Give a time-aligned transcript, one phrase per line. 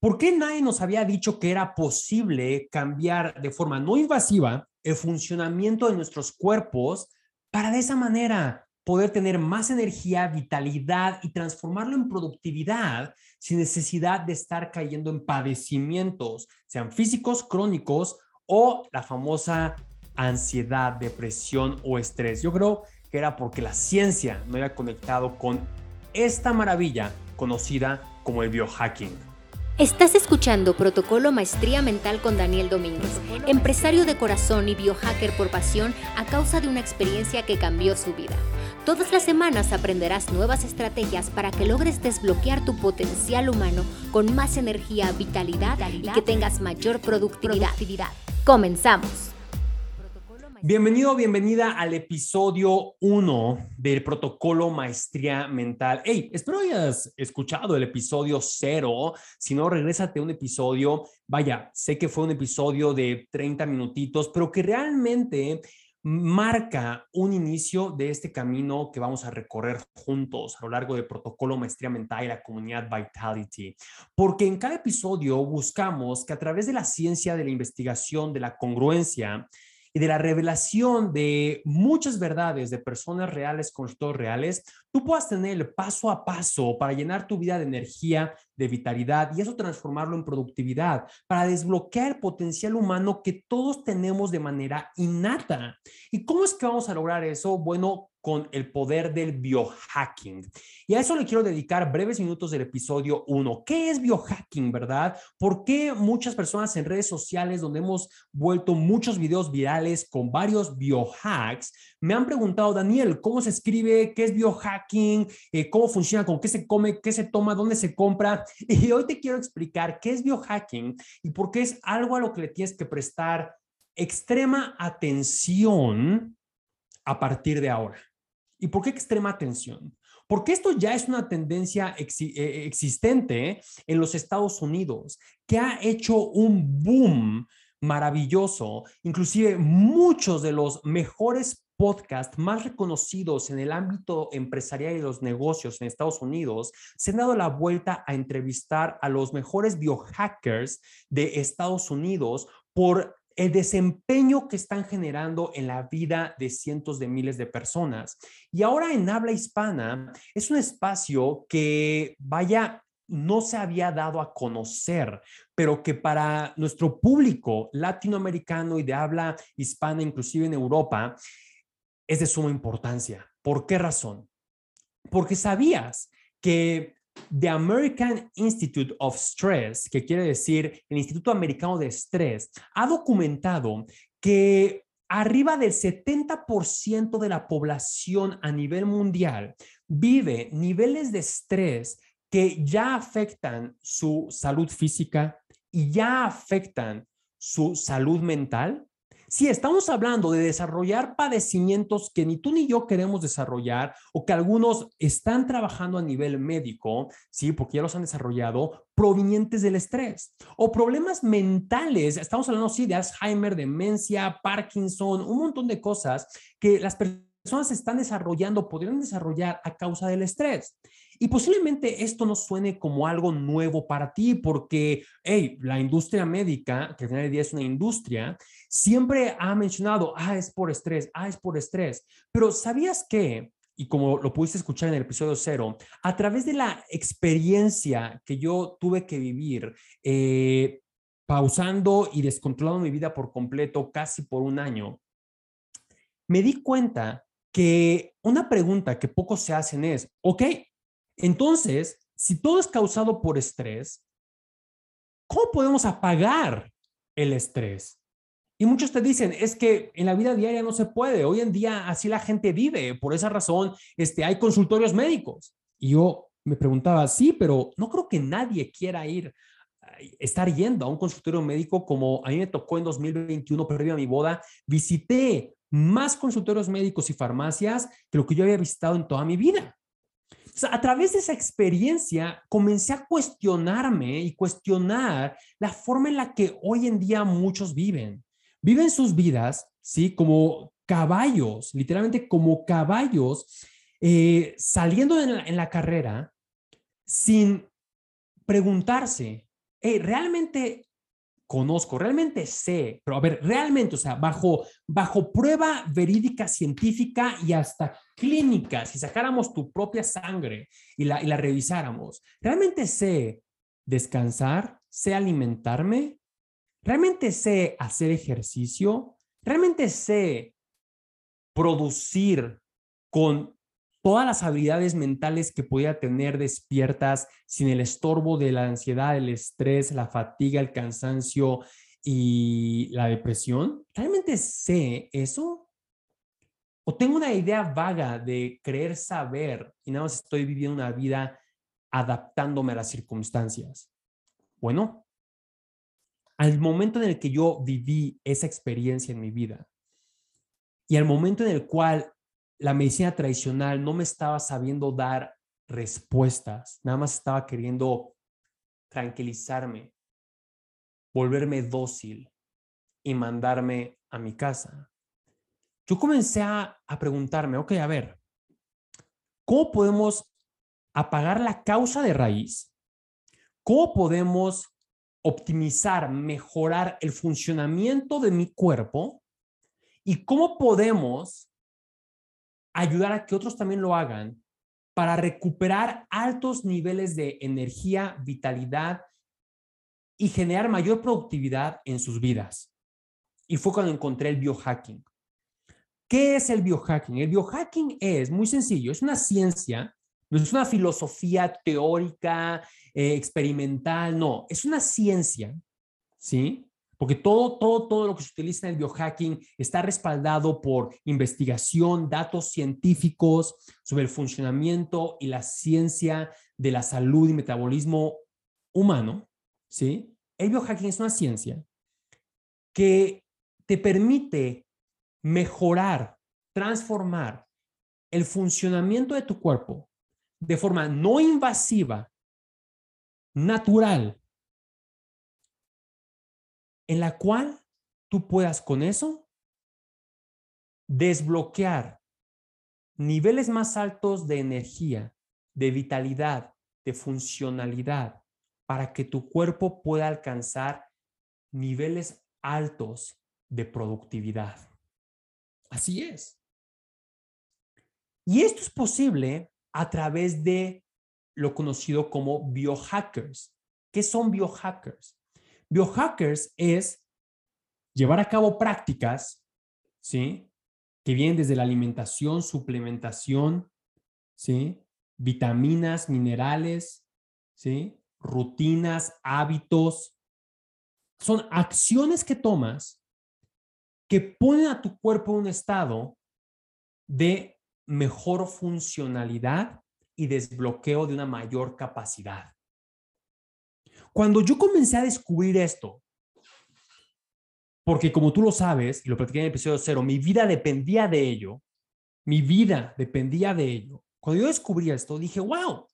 [0.00, 4.94] ¿Por qué nadie nos había dicho que era posible cambiar de forma no invasiva el
[4.94, 7.08] funcionamiento de nuestros cuerpos
[7.50, 14.20] para de esa manera poder tener más energía, vitalidad y transformarlo en productividad sin necesidad
[14.20, 19.74] de estar cayendo en padecimientos, sean físicos, crónicos o la famosa
[20.14, 22.40] ansiedad, depresión o estrés?
[22.40, 25.58] Yo creo que era porque la ciencia no había conectado con
[26.14, 29.27] esta maravilla conocida como el biohacking.
[29.78, 33.12] Estás escuchando Protocolo Maestría Mental con Daniel Domínguez,
[33.46, 38.12] empresario de corazón y biohacker por pasión a causa de una experiencia que cambió su
[38.12, 38.34] vida.
[38.84, 44.56] Todas las semanas aprenderás nuevas estrategias para que logres desbloquear tu potencial humano con más
[44.56, 47.70] energía, vitalidad y que tengas mayor productividad.
[48.44, 49.27] Comenzamos.
[50.62, 56.02] Bienvenido, bienvenida al episodio 1 del protocolo Maestría Mental.
[56.04, 59.14] Hey, espero hayas escuchado el episodio 0.
[59.38, 61.04] Si no, regrésate a un episodio.
[61.28, 65.60] Vaya, sé que fue un episodio de 30 minutitos, pero que realmente
[66.02, 71.06] marca un inicio de este camino que vamos a recorrer juntos a lo largo del
[71.06, 73.76] protocolo Maestría Mental y la comunidad Vitality.
[74.14, 78.40] Porque en cada episodio buscamos que a través de la ciencia de la investigación, de
[78.40, 79.48] la congruencia,
[79.98, 85.52] y de la revelación de muchas verdades de personas reales, constructores reales, tú puedas tener
[85.52, 90.16] el paso a paso para llenar tu vida de energía, de vitalidad y eso transformarlo
[90.16, 95.78] en productividad, para desbloquear el potencial humano que todos tenemos de manera innata.
[96.10, 97.58] ¿Y cómo es que vamos a lograr eso?
[97.58, 100.50] Bueno, con el poder del biohacking.
[100.86, 103.62] Y a eso le quiero dedicar breves minutos del episodio 1.
[103.64, 105.16] ¿Qué es biohacking, verdad?
[105.38, 110.76] ¿Por qué muchas personas en redes sociales donde hemos vuelto muchos videos virales con varios
[110.76, 114.14] biohacks me han preguntado, Daniel, ¿cómo se escribe?
[114.14, 114.34] ¿Qué es
[114.92, 116.24] Eh, ¿Cómo funciona?
[116.24, 117.00] ¿Con qué se come?
[117.00, 117.54] ¿Qué se toma?
[117.54, 118.44] ¿Dónde se compra?
[118.68, 122.32] Y hoy te quiero explicar qué es biohacking y por qué es algo a lo
[122.32, 123.54] que le tienes que prestar
[123.94, 126.36] extrema atención
[127.04, 127.98] a partir de ahora.
[128.58, 129.96] ¿Y por qué extrema atención?
[130.26, 136.28] Porque esto ya es una tendencia eh, existente en los Estados Unidos que ha hecho
[136.28, 137.37] un boom
[137.80, 138.84] maravilloso.
[139.02, 145.80] Inclusive muchos de los mejores podcasts más reconocidos en el ámbito empresarial y los negocios
[145.80, 151.40] en Estados Unidos se han dado la vuelta a entrevistar a los mejores biohackers de
[151.40, 157.38] Estados Unidos por el desempeño que están generando en la vida de cientos de miles
[157.38, 158.18] de personas.
[158.50, 164.34] Y ahora en habla hispana es un espacio que vaya no se había dado a
[164.34, 165.22] conocer,
[165.58, 171.16] pero que para nuestro público latinoamericano y de habla hispana, inclusive en Europa,
[172.06, 173.28] es de suma importancia.
[173.42, 174.28] ¿Por qué razón?
[175.10, 176.94] Porque sabías que
[177.36, 183.84] The American Institute of Stress, que quiere decir el Instituto Americano de Estrés, ha documentado
[184.20, 189.56] que arriba del 70% de la población a nivel mundial
[189.88, 191.98] vive niveles de estrés
[192.30, 197.06] que ya afectan su salud física y ya afectan
[197.38, 198.88] su salud mental
[199.30, 204.32] si estamos hablando de desarrollar padecimientos que ni tú ni yo queremos desarrollar o que
[204.32, 210.34] algunos están trabajando a nivel médico, sí, porque ya los han desarrollado, provenientes del estrés
[210.56, 216.26] o problemas mentales, estamos hablando sí de Alzheimer, demencia, Parkinson, un montón de cosas
[216.58, 220.78] que las personas están desarrollando, podrían desarrollar a causa del estrés.
[221.18, 226.94] Y posiblemente esto no suene como algo nuevo para ti, porque, hey, la industria médica,
[226.96, 228.36] que al final del día es una industria,
[228.68, 232.06] siempre ha mencionado, ah, es por estrés, ah, es por estrés.
[232.30, 236.52] Pero ¿sabías que, y como lo pudiste escuchar en el episodio cero, a través de
[236.52, 239.74] la experiencia que yo tuve que vivir,
[240.04, 240.82] eh,
[241.26, 245.00] pausando y descontrolando mi vida por completo casi por un año,
[246.28, 250.42] me di cuenta que una pregunta que pocos se hacen es, ok,
[251.18, 254.04] entonces, si todo es causado por estrés,
[255.26, 256.72] ¿cómo podemos apagar
[257.16, 258.00] el estrés?
[258.60, 261.24] Y muchos te dicen, es que en la vida diaria no se puede.
[261.24, 262.96] Hoy en día así la gente vive.
[262.96, 265.54] Por esa razón, este, hay consultorios médicos.
[265.78, 269.32] Y yo me preguntaba, sí, pero no creo que nadie quiera ir,
[270.18, 273.96] estar yendo a un consultorio médico como a mí me tocó en 2021, previo a
[273.96, 274.42] mi boda.
[274.66, 279.36] Visité más consultorios médicos y farmacias que lo que yo había visitado en toda mi
[279.36, 279.77] vida
[280.64, 286.58] a través de esa experiencia comencé a cuestionarme y cuestionar la forma en la que
[286.62, 288.24] hoy en día muchos viven.
[288.60, 290.14] Viven sus vidas, ¿sí?
[290.14, 293.46] Como caballos, literalmente como caballos,
[294.00, 296.32] eh, saliendo en la carrera
[297.04, 297.66] sin
[298.46, 299.46] preguntarse
[299.82, 300.87] realmente
[301.48, 307.54] conozco, realmente sé, pero a ver, realmente, o sea, bajo, bajo prueba verídica científica y
[307.54, 313.42] hasta clínica, si sacáramos tu propia sangre y la, y la revisáramos, realmente sé
[313.86, 316.18] descansar, sé alimentarme,
[316.84, 320.54] realmente sé hacer ejercicio, realmente sé
[321.54, 322.60] producir
[323.10, 323.57] con
[324.08, 329.28] todas las habilidades mentales que podía tener despiertas sin el estorbo de la ansiedad, el
[329.28, 331.60] estrés, la fatiga, el cansancio
[332.02, 333.84] y la depresión?
[333.94, 335.68] ¿Realmente sé eso?
[336.84, 341.38] ¿O tengo una idea vaga de creer saber y nada más estoy viviendo una vida
[341.90, 343.92] adaptándome a las circunstancias?
[344.56, 345.04] Bueno,
[346.38, 349.68] al momento en el que yo viví esa experiencia en mi vida
[350.88, 352.10] y al momento en el cual
[352.58, 355.36] la medicina tradicional no me estaba sabiendo dar
[355.68, 358.14] respuestas, nada más estaba queriendo
[358.90, 359.92] tranquilizarme,
[361.14, 362.30] volverme dócil
[363.04, 364.90] y mandarme a mi casa.
[365.86, 368.18] Yo comencé a, preguntarme, ok, a ver,
[369.44, 370.24] ¿cómo podemos
[370.94, 372.74] apagar la causa de raíz?
[373.62, 374.74] ¿Cómo podemos
[375.22, 379.22] optimizar, mejorar el funcionamiento de mi cuerpo?
[380.04, 381.50] ¿Y cómo podemos
[382.78, 384.40] ayudar a que otros también lo hagan
[384.94, 389.02] para recuperar altos niveles de energía, vitalidad
[390.16, 392.72] y generar mayor productividad en sus vidas.
[393.46, 395.04] Y fue cuando encontré el biohacking.
[396.08, 397.18] ¿Qué es el biohacking?
[397.18, 399.94] El biohacking es muy sencillo, es una ciencia,
[400.30, 402.62] no es una filosofía teórica,
[402.94, 405.54] eh, experimental, no, es una ciencia,
[406.16, 406.67] ¿sí?
[406.98, 412.10] Porque todo, todo, todo lo que se utiliza en el biohacking está respaldado por investigación,
[412.10, 413.54] datos científicos
[413.84, 418.18] sobre el funcionamiento y la ciencia de la salud y metabolismo
[418.74, 419.28] humano,
[419.68, 420.14] ¿sí?
[420.36, 421.64] El biohacking es una ciencia
[422.74, 423.24] que
[423.64, 424.66] te permite
[425.22, 426.18] mejorar,
[426.52, 427.46] transformar
[428.10, 429.88] el funcionamiento de tu cuerpo
[430.40, 432.10] de forma no invasiva,
[433.34, 434.20] natural,
[436.88, 437.62] en la cual
[438.10, 439.28] tú puedas con eso
[440.88, 442.00] desbloquear
[442.96, 445.14] niveles más altos de energía,
[445.54, 446.54] de vitalidad,
[446.84, 448.22] de funcionalidad,
[448.66, 450.88] para que tu cuerpo pueda alcanzar
[451.52, 454.68] niveles altos de productividad.
[455.70, 456.40] Así es.
[458.26, 460.84] Y esto es posible a través de
[461.34, 463.54] lo conocido como biohackers.
[463.92, 465.17] ¿Qué son biohackers?
[465.70, 467.04] Biohackers es
[467.94, 469.44] llevar a cabo prácticas,
[470.00, 470.50] ¿sí?
[471.04, 473.70] Que vienen desde la alimentación, suplementación,
[474.36, 474.82] ¿sí?
[475.16, 477.04] Vitaminas, minerales,
[477.54, 478.00] ¿sí?
[478.20, 480.16] Rutinas, hábitos.
[481.20, 483.02] Son acciones que tomas
[484.08, 486.16] que ponen a tu cuerpo en un estado
[487.06, 489.80] de mejor funcionalidad
[490.16, 492.54] y desbloqueo de una mayor capacidad.
[494.18, 496.02] Cuando yo comencé a descubrir esto,
[497.84, 501.06] porque como tú lo sabes, y lo platiqué en el episodio cero, mi vida dependía
[501.06, 501.62] de ello,
[502.24, 504.02] mi vida dependía de ello.
[504.18, 505.86] Cuando yo descubrí esto, dije, wow,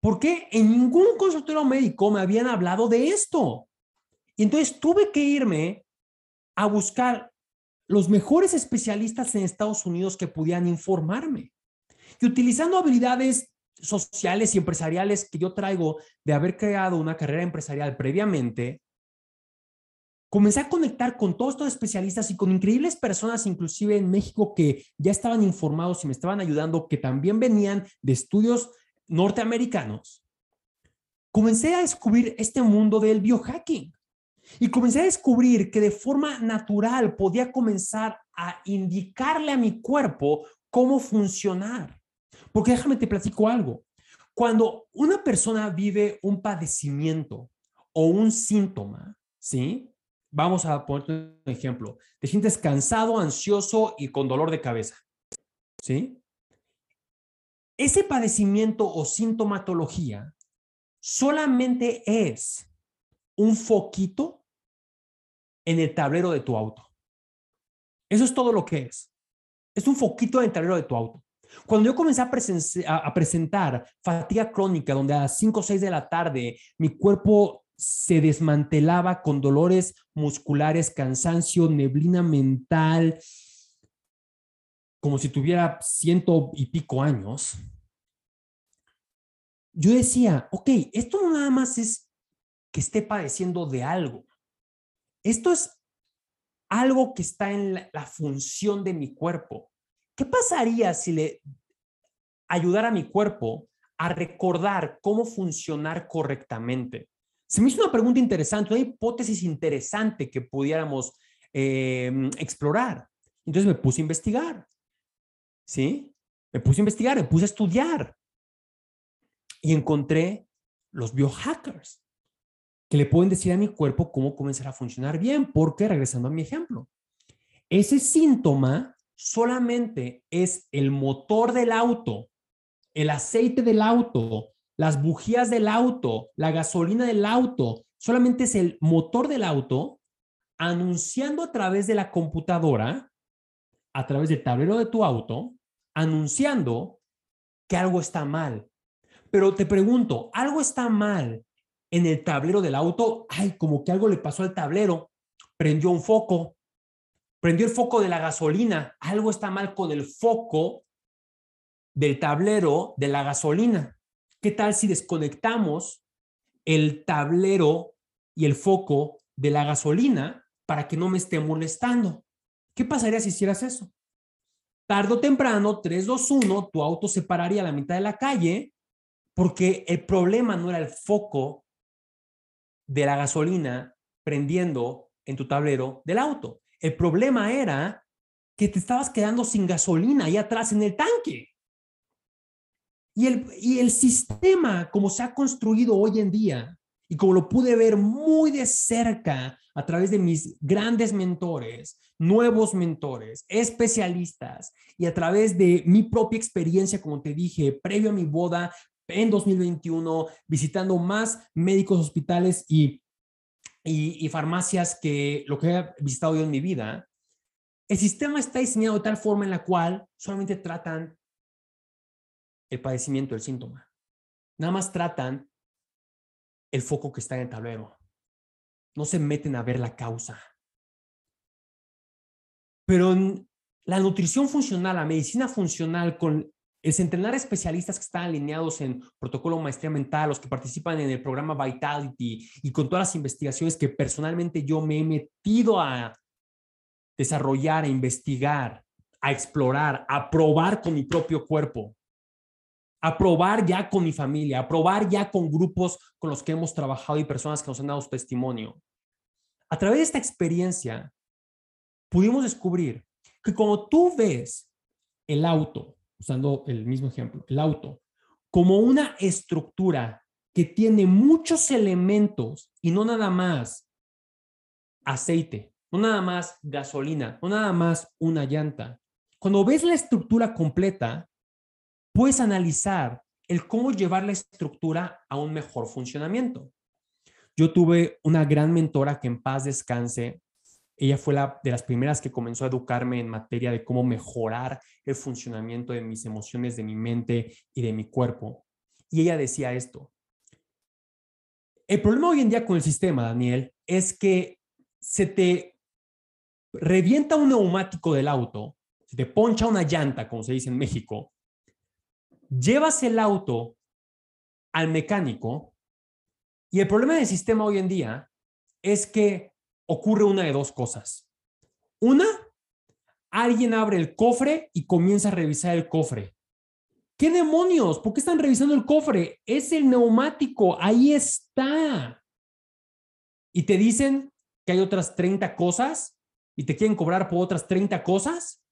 [0.00, 3.68] ¿por qué en ningún consultorio médico me habían hablado de esto?
[4.34, 5.86] Y entonces tuve que irme
[6.56, 7.30] a buscar
[7.86, 11.52] los mejores especialistas en Estados Unidos que pudieran informarme.
[12.20, 13.48] Y utilizando habilidades
[13.80, 18.80] sociales y empresariales que yo traigo de haber creado una carrera empresarial previamente,
[20.30, 24.86] comencé a conectar con todos estos especialistas y con increíbles personas, inclusive en México, que
[24.96, 28.70] ya estaban informados y me estaban ayudando, que también venían de estudios
[29.08, 30.24] norteamericanos.
[31.32, 33.92] Comencé a descubrir este mundo del biohacking
[34.58, 40.46] y comencé a descubrir que de forma natural podía comenzar a indicarle a mi cuerpo
[40.70, 41.99] cómo funcionar.
[42.52, 43.84] Porque déjame te platico algo.
[44.34, 47.50] Cuando una persona vive un padecimiento
[47.92, 49.92] o un síntoma, ¿sí?
[50.30, 51.98] Vamos a poner un ejemplo.
[52.18, 54.96] Te sientes cansado, ansioso y con dolor de cabeza,
[55.82, 56.22] ¿sí?
[57.76, 60.34] Ese padecimiento o sintomatología
[61.00, 62.70] solamente es
[63.36, 64.44] un foquito
[65.64, 66.86] en el tablero de tu auto.
[68.10, 69.10] Eso es todo lo que es.
[69.74, 71.24] Es un foquito en el tablero de tu auto.
[71.66, 72.22] Cuando yo comencé
[72.86, 77.64] a, presentar fatiga crónica, donde a las 5 o 6 de la tarde mi cuerpo
[77.76, 83.18] se desmantelaba con dolores musculares, cansancio, neblina mental,
[85.00, 87.54] como si tuviera ciento y pico años,
[89.72, 92.10] yo decía, ok, esto no nada más es
[92.72, 94.26] que esté padeciendo de algo.
[95.22, 95.80] Esto es
[96.68, 99.69] algo que está en la, función de mi cuerpo.
[100.20, 101.40] ¿Qué pasaría si le
[102.46, 107.08] ayudara a mi cuerpo a recordar cómo funcionar correctamente?
[107.46, 111.14] Se me hizo una pregunta interesante, una hipótesis interesante que pudiéramos
[111.54, 113.08] em, explorar.
[113.46, 114.68] Entonces me puse a investigar.
[115.64, 116.14] ¿Sí?
[116.52, 118.14] Me puse a investigar, me puse a estudiar.
[119.62, 120.46] Y encontré
[120.92, 122.04] los biohackers
[122.90, 126.30] que le pueden decir a mi cuerpo cómo comenzar a funcionar bien, porque regresando a
[126.30, 126.90] mi ejemplo,
[127.70, 132.30] ese síntoma solamente es el motor del auto,
[132.94, 138.78] el aceite del auto, las bujías del auto, la gasolina del auto, solamente es el
[138.80, 140.00] motor del auto
[140.58, 143.12] anunciando a través de la computadora,
[143.92, 145.52] a través del tablero de tu auto,
[145.94, 146.98] anunciando
[147.68, 148.68] que algo está mal.
[149.30, 151.44] Pero te pregunto, ¿algo está mal
[151.90, 155.10] en el tablero del auto, ay, como que algo le pasó al tablero,
[155.58, 156.56] prendió un foco,
[157.40, 160.84] prendió el foco de la gasolina, algo está mal con el foco
[161.94, 163.98] del tablero de la gasolina.
[164.40, 166.04] ¿Qué tal si desconectamos
[166.64, 167.94] el tablero
[168.34, 172.24] y el foco de la gasolina para que no me esté molestando?
[172.74, 173.90] ¿Qué pasaría si hicieras eso?
[174.86, 178.16] Tardo o temprano, 3, 2, 1, tu auto se pararía a la mitad de la
[178.16, 178.72] calle
[179.34, 181.64] porque el problema no era el foco
[182.86, 183.94] de la gasolina
[184.24, 186.60] prendiendo en tu tablero del auto.
[186.80, 188.04] El problema era
[188.56, 191.48] que te estabas quedando sin gasolina ahí atrás en el tanque.
[193.14, 197.48] Y el, y el sistema, como se ha construido hoy en día, y como lo
[197.48, 205.06] pude ver muy de cerca a través de mis grandes mentores, nuevos mentores, especialistas, y
[205.06, 208.72] a través de mi propia experiencia, como te dije, previo a mi boda,
[209.08, 213.02] en 2021, visitando más médicos, hospitales y,
[213.84, 217.08] y, farmacias que lo que he visitado yo en mi vida,
[217.88, 221.18] el sistema está diseñado de tal forma en la cual solamente tratan
[222.70, 223.88] el padecimiento, el síntoma.
[224.58, 225.50] Nada más tratan
[226.72, 227.98] el foco que está en el tablero.
[228.96, 230.40] No se meten a ver la causa.
[232.86, 233.14] Pero
[233.86, 239.58] la nutrición funcional, la medicina funcional con es entrenar especialistas que están alineados en protocolo
[239.58, 243.88] maestría mental, los que participan en el programa Vitality y con todas las investigaciones que
[243.88, 246.16] personalmente yo me he metido a
[247.18, 248.82] desarrollar, a investigar,
[249.20, 251.94] a explorar, a probar con mi propio cuerpo,
[253.02, 256.74] a probar ya con mi familia, a probar ya con grupos con los que hemos
[256.74, 258.80] trabajado y personas que nos han dado su testimonio.
[259.68, 261.12] A través de esta experiencia,
[262.08, 263.04] pudimos descubrir
[263.44, 264.68] que como tú ves
[265.26, 268.02] el auto usando el mismo ejemplo, el auto,
[268.50, 270.22] como una estructura
[270.54, 273.88] que tiene muchos elementos y no nada más
[275.04, 279.00] aceite, no nada más gasolina, no nada más una llanta.
[279.38, 281.28] Cuando ves la estructura completa,
[282.12, 286.70] puedes analizar el cómo llevar la estructura a un mejor funcionamiento.
[287.56, 290.40] Yo tuve una gran mentora que en paz descanse,
[291.06, 294.80] ella fue la de las primeras que comenzó a educarme en materia de cómo mejorar
[295.04, 298.66] el funcionamiento de mis emociones, de mi mente y de mi cuerpo.
[299.08, 300.12] Y ella decía esto.
[301.88, 304.58] El problema hoy en día con el sistema, Daniel, es que
[305.00, 305.76] se te
[306.72, 308.76] revienta un neumático del auto,
[309.06, 311.32] se te poncha una llanta, como se dice en México,
[312.48, 313.76] llevas el auto
[314.72, 315.74] al mecánico
[316.70, 318.30] y el problema del sistema hoy en día
[318.82, 319.49] es que
[319.92, 321.28] ocurre una de dos cosas.
[322.00, 322.24] Una,
[323.32, 326.36] alguien abre el cofre y comienza a revisar el cofre.
[327.18, 327.98] ¿Qué demonios?
[327.98, 329.40] ¿Por qué están revisando el cofre?
[329.44, 332.22] Es el neumático, ahí está.
[333.52, 334.32] Y te dicen
[334.64, 336.16] que hay otras 30 cosas
[336.56, 338.62] y te quieren cobrar por otras 30 cosas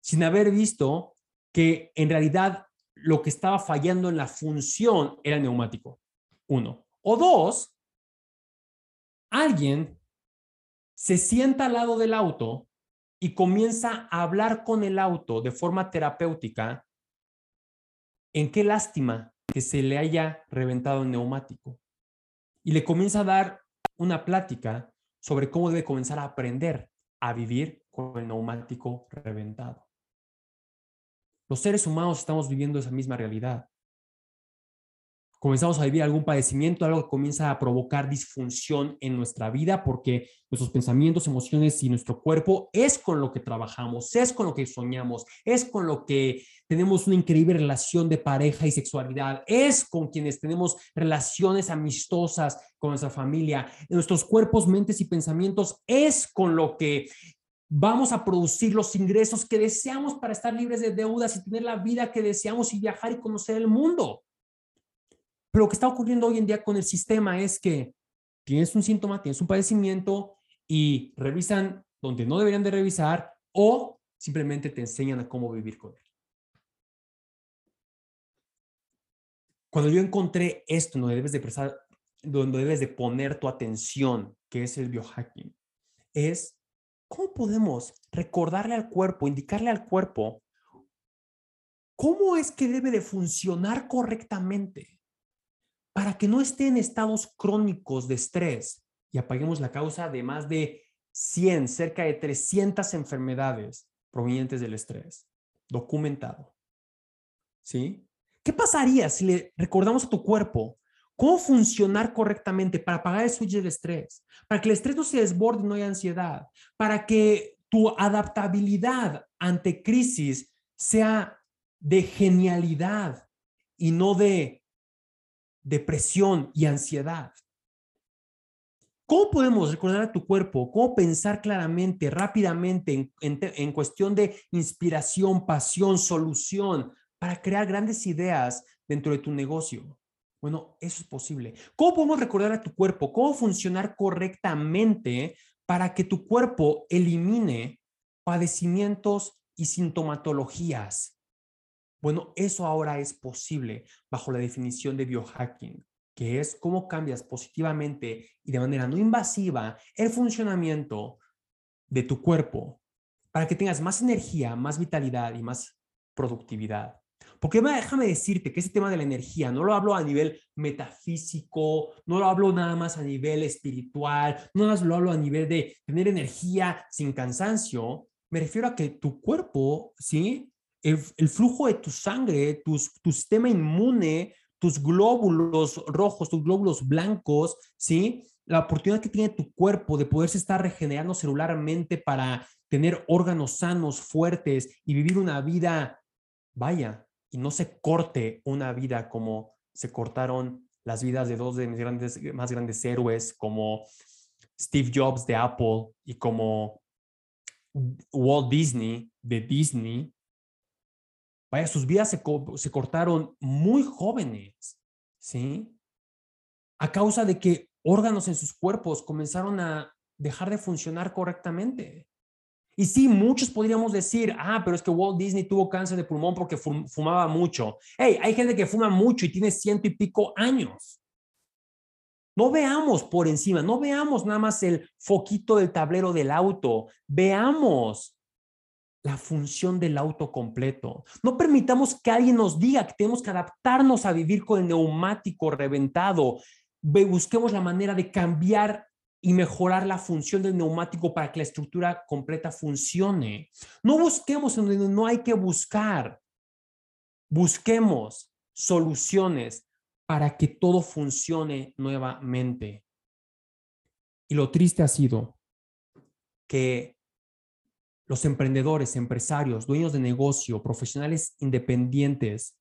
[0.00, 1.16] sin haber visto
[1.52, 5.98] que en realidad lo que estaba fallando en la función era el neumático.
[6.46, 6.86] Uno.
[7.02, 7.74] O dos,
[9.30, 9.98] alguien
[11.04, 12.66] se sienta al lado del auto
[13.20, 16.86] y comienza a hablar con el auto de forma terapéutica,
[18.32, 21.78] en qué lástima que se le haya reventado el neumático.
[22.64, 23.60] Y le comienza a dar
[23.98, 26.88] una plática sobre cómo debe comenzar a aprender
[27.20, 29.86] a vivir con el neumático reventado.
[31.50, 33.68] Los seres humanos estamos viviendo esa misma realidad.
[35.44, 40.30] Comenzamos a vivir algún padecimiento, algo que comienza a provocar disfunción en nuestra vida, porque
[40.50, 44.64] nuestros pensamientos, emociones y nuestro cuerpo es con lo que trabajamos, es con lo que
[44.64, 50.08] soñamos, es con lo que tenemos una increíble relación de pareja y sexualidad, es con
[50.08, 56.78] quienes tenemos relaciones amistosas con nuestra familia, nuestros cuerpos, mentes y pensamientos, es con lo
[56.78, 57.10] que
[57.68, 61.76] vamos a producir los ingresos que deseamos para estar libres de deudas y tener la
[61.76, 64.22] vida que deseamos y viajar y conocer el mundo.
[65.54, 67.94] Pero lo que está ocurriendo hoy en día con el sistema es que
[68.42, 70.34] tienes un síntoma, tienes un padecimiento
[70.66, 75.94] y revisan donde no deberían de revisar o simplemente te enseñan a cómo vivir con
[75.94, 76.02] él.
[79.70, 81.78] Cuando yo encontré esto, donde debes de prestar,
[82.20, 85.54] donde debes de poner tu atención, que es el biohacking,
[86.14, 86.58] es
[87.06, 90.42] cómo podemos recordarle al cuerpo, indicarle al cuerpo
[91.94, 94.93] cómo es que debe de funcionar correctamente
[95.94, 100.48] para que no esté en estados crónicos de estrés y apaguemos la causa de más
[100.48, 100.82] de
[101.12, 105.26] 100, cerca de 300 enfermedades provenientes del estrés,
[105.68, 106.52] documentado.
[107.62, 108.06] ¿Sí?
[108.42, 110.78] ¿Qué pasaría si le recordamos a tu cuerpo
[111.16, 115.20] cómo funcionar correctamente para apagar el switch del estrés, para que el estrés no se
[115.20, 121.40] desborde no haya ansiedad, para que tu adaptabilidad ante crisis sea
[121.78, 123.28] de genialidad
[123.76, 124.63] y no de
[125.64, 127.32] depresión y ansiedad.
[129.06, 130.70] ¿Cómo podemos recordar a tu cuerpo?
[130.70, 139.12] ¿Cómo pensar claramente, rápidamente, en, cuestión de inspiración, pasión, solución, para crear grandes ideas dentro
[139.12, 139.98] de tu negocio?
[140.40, 141.54] Bueno, eso es posible.
[141.76, 143.12] ¿Cómo podemos recordar a tu cuerpo?
[143.12, 147.80] ¿Cómo funcionar correctamente para que tu cuerpo elimine
[148.24, 151.13] padecimientos y sintomatologías?
[152.04, 158.28] Bueno, eso ahora es posible bajo la definición de biohacking, que es cómo cambias positivamente
[158.44, 161.18] y de manera no invasiva el funcionamiento
[161.88, 162.82] de tu cuerpo
[163.32, 165.80] para que tengas más energía, más vitalidad y más
[166.12, 166.94] productividad.
[167.40, 171.94] Porque déjame decirte que ese tema de la energía no lo hablo a nivel metafísico,
[172.04, 176.08] no lo hablo nada más a nivel espiritual, no lo hablo a nivel de tener
[176.08, 178.08] energía sin cansancio.
[178.28, 180.50] Me refiero a que tu cuerpo, ¿sí?
[180.84, 188.24] El, flujo de tu sangre, tu sistema inmune, tus glóbulos rojos, tus glóbulos blancos, ¿sí?
[188.46, 194.00] La oportunidad que tiene tu cuerpo de poderse estar regenerando celularmente para tener órganos sanos,
[194.00, 196.00] fuertes y vivir una vida,
[196.54, 201.66] vaya, y no se corte una vida como se cortaron las vidas de dos de
[201.66, 203.84] mis grandes, más grandes héroes como
[204.58, 206.80] Steve Jobs de Apple y como
[208.12, 210.13] Walt Disney de Disney,
[211.54, 212.20] Vaya, sus vidas se,
[212.56, 214.76] se cortaron muy jóvenes,
[215.20, 215.72] ¿sí?
[216.80, 222.08] A causa de que órganos en sus cuerpos comenzaron a dejar de funcionar correctamente.
[222.76, 226.34] Y sí, muchos podríamos decir, ah, pero es que Walt Disney tuvo cáncer de pulmón
[226.34, 227.78] porque fumaba mucho.
[227.96, 231.00] Hey, hay gente que fuma mucho y tiene ciento y pico años.
[232.36, 238.13] No veamos por encima, no veamos nada más el foquito del tablero del auto, veamos
[239.04, 241.04] la función del auto completo.
[241.22, 245.50] No permitamos que alguien nos diga que tenemos que adaptarnos a vivir con el neumático
[245.50, 246.40] reventado.
[246.80, 248.86] Busquemos la manera de cambiar
[249.20, 253.50] y mejorar la función del neumático para que la estructura completa funcione.
[253.82, 256.18] No busquemos donde no hay que buscar.
[257.30, 259.68] Busquemos soluciones
[260.06, 262.84] para que todo funcione nuevamente.
[264.28, 265.38] Y lo triste ha sido
[266.46, 266.96] que
[268.06, 272.58] los emprendedores, empresarios, dueños de negocio, profesionales independientes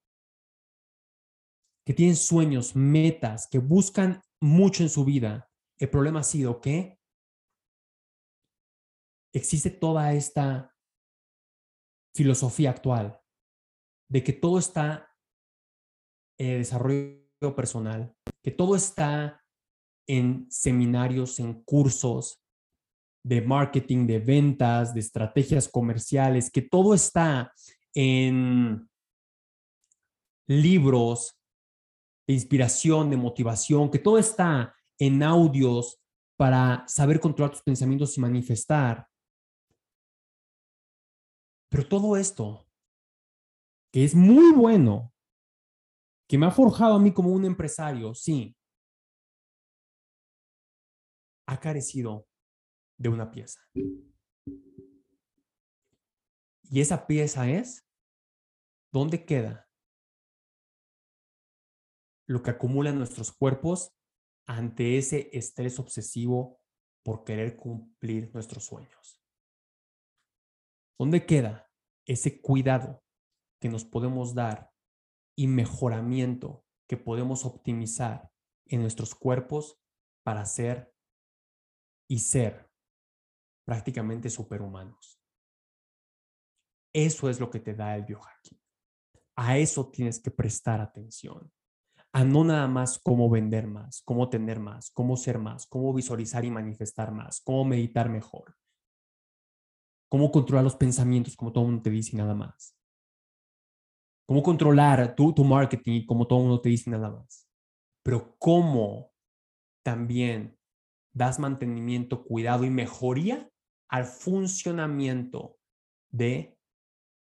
[1.85, 5.49] que tienen sueños, metas, que buscan mucho en su vida.
[5.77, 6.97] El problema ha sido que
[9.33, 10.73] existe toda esta
[12.15, 13.19] filosofía actual
[14.09, 15.09] de que todo está
[16.37, 19.43] en desarrollo personal, que todo está
[20.07, 22.42] en seminarios, en cursos,
[23.23, 27.53] de marketing, de ventas, de estrategias comerciales, que todo está
[27.93, 28.89] en
[30.47, 31.39] libros
[32.27, 36.01] de inspiración, de motivación, que todo está en audios
[36.37, 39.07] para saber controlar tus pensamientos y manifestar.
[41.69, 42.67] Pero todo esto,
[43.91, 45.13] que es muy bueno,
[46.27, 48.55] que me ha forjado a mí como un empresario, sí,
[51.47, 52.27] ha carecido
[52.97, 53.59] de una pieza.
[56.63, 57.87] Y esa pieza es,
[58.91, 59.69] ¿dónde queda
[62.25, 63.95] lo que acumulan nuestros cuerpos
[64.45, 66.59] ante ese estrés obsesivo
[67.03, 69.21] por querer cumplir nuestros sueños.
[70.97, 71.69] ¿Dónde queda
[72.05, 73.03] ese cuidado
[73.59, 74.71] que nos podemos dar
[75.35, 78.31] y mejoramiento que podemos optimizar
[78.65, 79.79] en nuestros cuerpos
[80.23, 80.93] para ser
[82.07, 82.69] y ser
[83.65, 85.19] prácticamente superhumanos?
[86.93, 88.59] Eso es lo que te da el biohacking.
[89.35, 91.51] A eso tienes que prestar atención.
[92.11, 96.45] A no nada más cómo vender más, cómo tener más, cómo ser más, cómo visualizar
[96.45, 98.55] y manifestar más, cómo meditar mejor,
[100.09, 102.77] cómo controlar los pensamientos, como todo el mundo te dice, nada más.
[104.27, 107.49] Cómo controlar tu, tu marketing, como todo el mundo te dice, nada más.
[108.03, 109.11] Pero cómo
[109.83, 110.55] también
[111.13, 113.49] das mantenimiento, cuidado y mejoría
[113.89, 115.57] al funcionamiento
[116.09, 116.57] de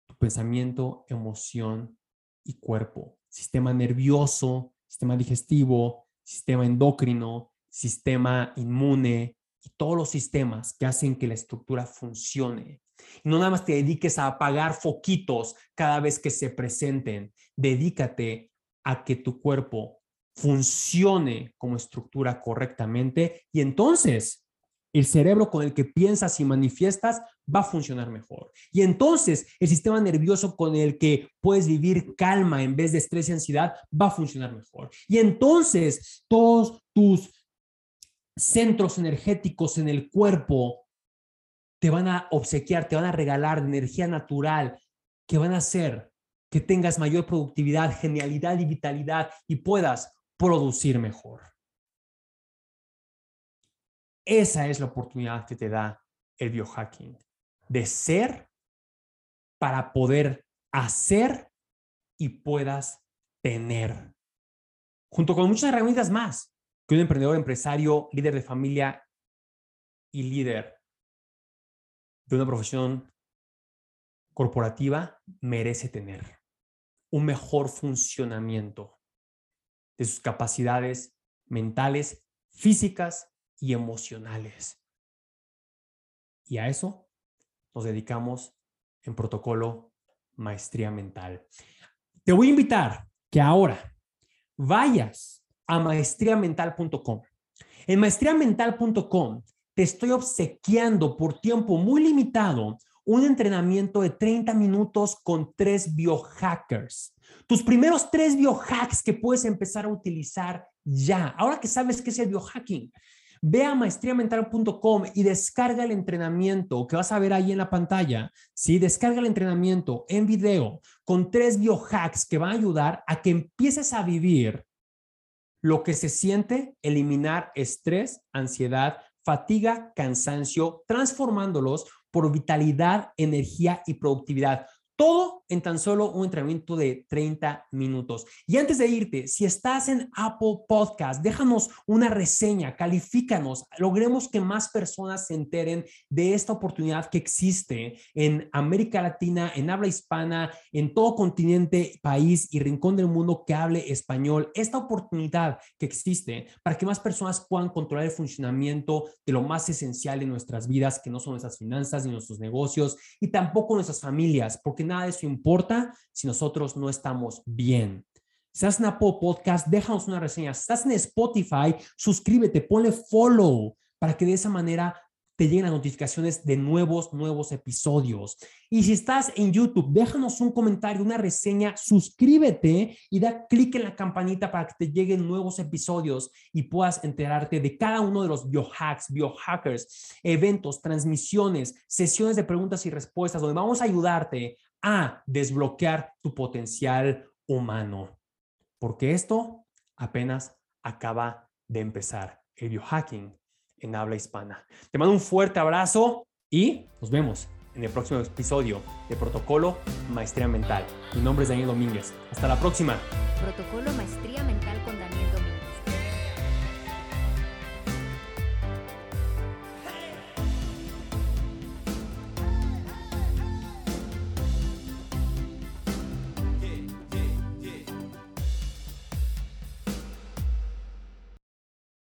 [0.06, 1.98] tu pensamiento, emoción
[2.44, 3.18] y cuerpo.
[3.28, 11.26] Sistema nervioso, sistema digestivo, sistema endocrino, sistema inmune y todos los sistemas que hacen que
[11.26, 12.80] la estructura funcione.
[13.24, 17.32] No nada más te dediques a apagar foquitos cada vez que se presenten.
[17.56, 18.50] Dedícate
[18.84, 20.00] a que tu cuerpo
[20.34, 24.47] funcione como estructura correctamente y entonces
[24.98, 27.20] el cerebro con el que piensas y manifiestas
[27.54, 28.52] va a funcionar mejor.
[28.72, 33.28] Y entonces el sistema nervioso con el que puedes vivir calma en vez de estrés
[33.28, 34.90] y ansiedad va a funcionar mejor.
[35.06, 37.32] Y entonces todos tus
[38.36, 40.86] centros energéticos en el cuerpo
[41.80, 44.78] te van a obsequiar, te van a regalar energía natural
[45.26, 46.10] que van a hacer
[46.50, 51.42] que tengas mayor productividad, genialidad y vitalidad y puedas producir mejor.
[54.28, 56.04] Esa es la oportunidad que te da
[56.36, 57.16] el biohacking,
[57.66, 58.50] de ser
[59.58, 61.50] para poder hacer
[62.18, 63.02] y puedas
[63.42, 64.14] tener,
[65.10, 66.54] junto con muchas herramientas más
[66.86, 69.02] que un emprendedor, empresario, líder de familia
[70.12, 70.78] y líder
[72.26, 73.10] de una profesión
[74.34, 76.38] corporativa merece tener.
[77.10, 79.00] Un mejor funcionamiento
[79.96, 84.80] de sus capacidades mentales, físicas y emocionales.
[86.46, 87.08] Y a eso
[87.74, 88.54] nos dedicamos
[89.02, 89.92] en protocolo
[90.36, 91.44] maestría mental.
[92.24, 93.96] Te voy a invitar que ahora
[94.56, 97.22] vayas a maestriamental.com.
[97.86, 99.42] En maestriamental.com
[99.74, 107.14] te estoy obsequiando por tiempo muy limitado un entrenamiento de 30 minutos con tres biohackers.
[107.46, 111.28] Tus primeros tres biohacks que puedes empezar a utilizar ya.
[111.38, 112.92] Ahora que sabes qué es el biohacking,
[113.40, 118.30] Ve a maestriamental.com y descarga el entrenamiento que vas a ver ahí en la pantalla.
[118.54, 118.78] ¿sí?
[118.78, 123.92] Descarga el entrenamiento en video con tres biohacks que van a ayudar a que empieces
[123.92, 124.64] a vivir
[125.62, 134.66] lo que se siente, eliminar estrés, ansiedad, fatiga, cansancio, transformándolos por vitalidad, energía y productividad.
[134.98, 138.26] Todo en tan solo un entrenamiento de 30 minutos.
[138.48, 144.40] Y antes de irte, si estás en Apple Podcast, déjanos una reseña, califícanos, logremos que
[144.40, 150.50] más personas se enteren de esta oportunidad que existe en América Latina, en habla hispana,
[150.72, 154.50] en todo continente, país y rincón del mundo que hable español.
[154.52, 159.68] Esta oportunidad que existe para que más personas puedan controlar el funcionamiento de lo más
[159.68, 164.00] esencial de nuestras vidas, que no son nuestras finanzas ni nuestros negocios y tampoco nuestras
[164.00, 168.04] familias, porque nada de eso importa si nosotros no estamos bien.
[168.52, 170.52] Si estás en Apple Podcast, déjanos una reseña.
[170.52, 174.94] Si estás en Spotify, suscríbete, ponle follow para que de esa manera
[175.38, 178.36] te lleguen las notificaciones de nuevos, nuevos episodios.
[178.68, 183.84] Y si estás en YouTube, déjanos un comentario, una reseña, suscríbete y da clic en
[183.84, 188.28] la campanita para que te lleguen nuevos episodios y puedas enterarte de cada uno de
[188.28, 195.22] los biohacks, biohackers, eventos, transmisiones, sesiones de preguntas y respuestas, donde vamos a ayudarte a
[195.26, 198.18] desbloquear tu potencial humano.
[198.78, 202.40] Porque esto apenas acaba de empezar.
[202.54, 203.36] El biohacking
[203.78, 204.64] en habla hispana.
[204.90, 209.78] Te mando un fuerte abrazo y nos vemos en el próximo episodio de Protocolo
[210.10, 210.84] Maestría Mental.
[211.14, 212.12] Mi nombre es Daniel Domínguez.
[212.32, 212.96] Hasta la próxima.
[213.40, 214.97] Protocolo Maestría Mental con.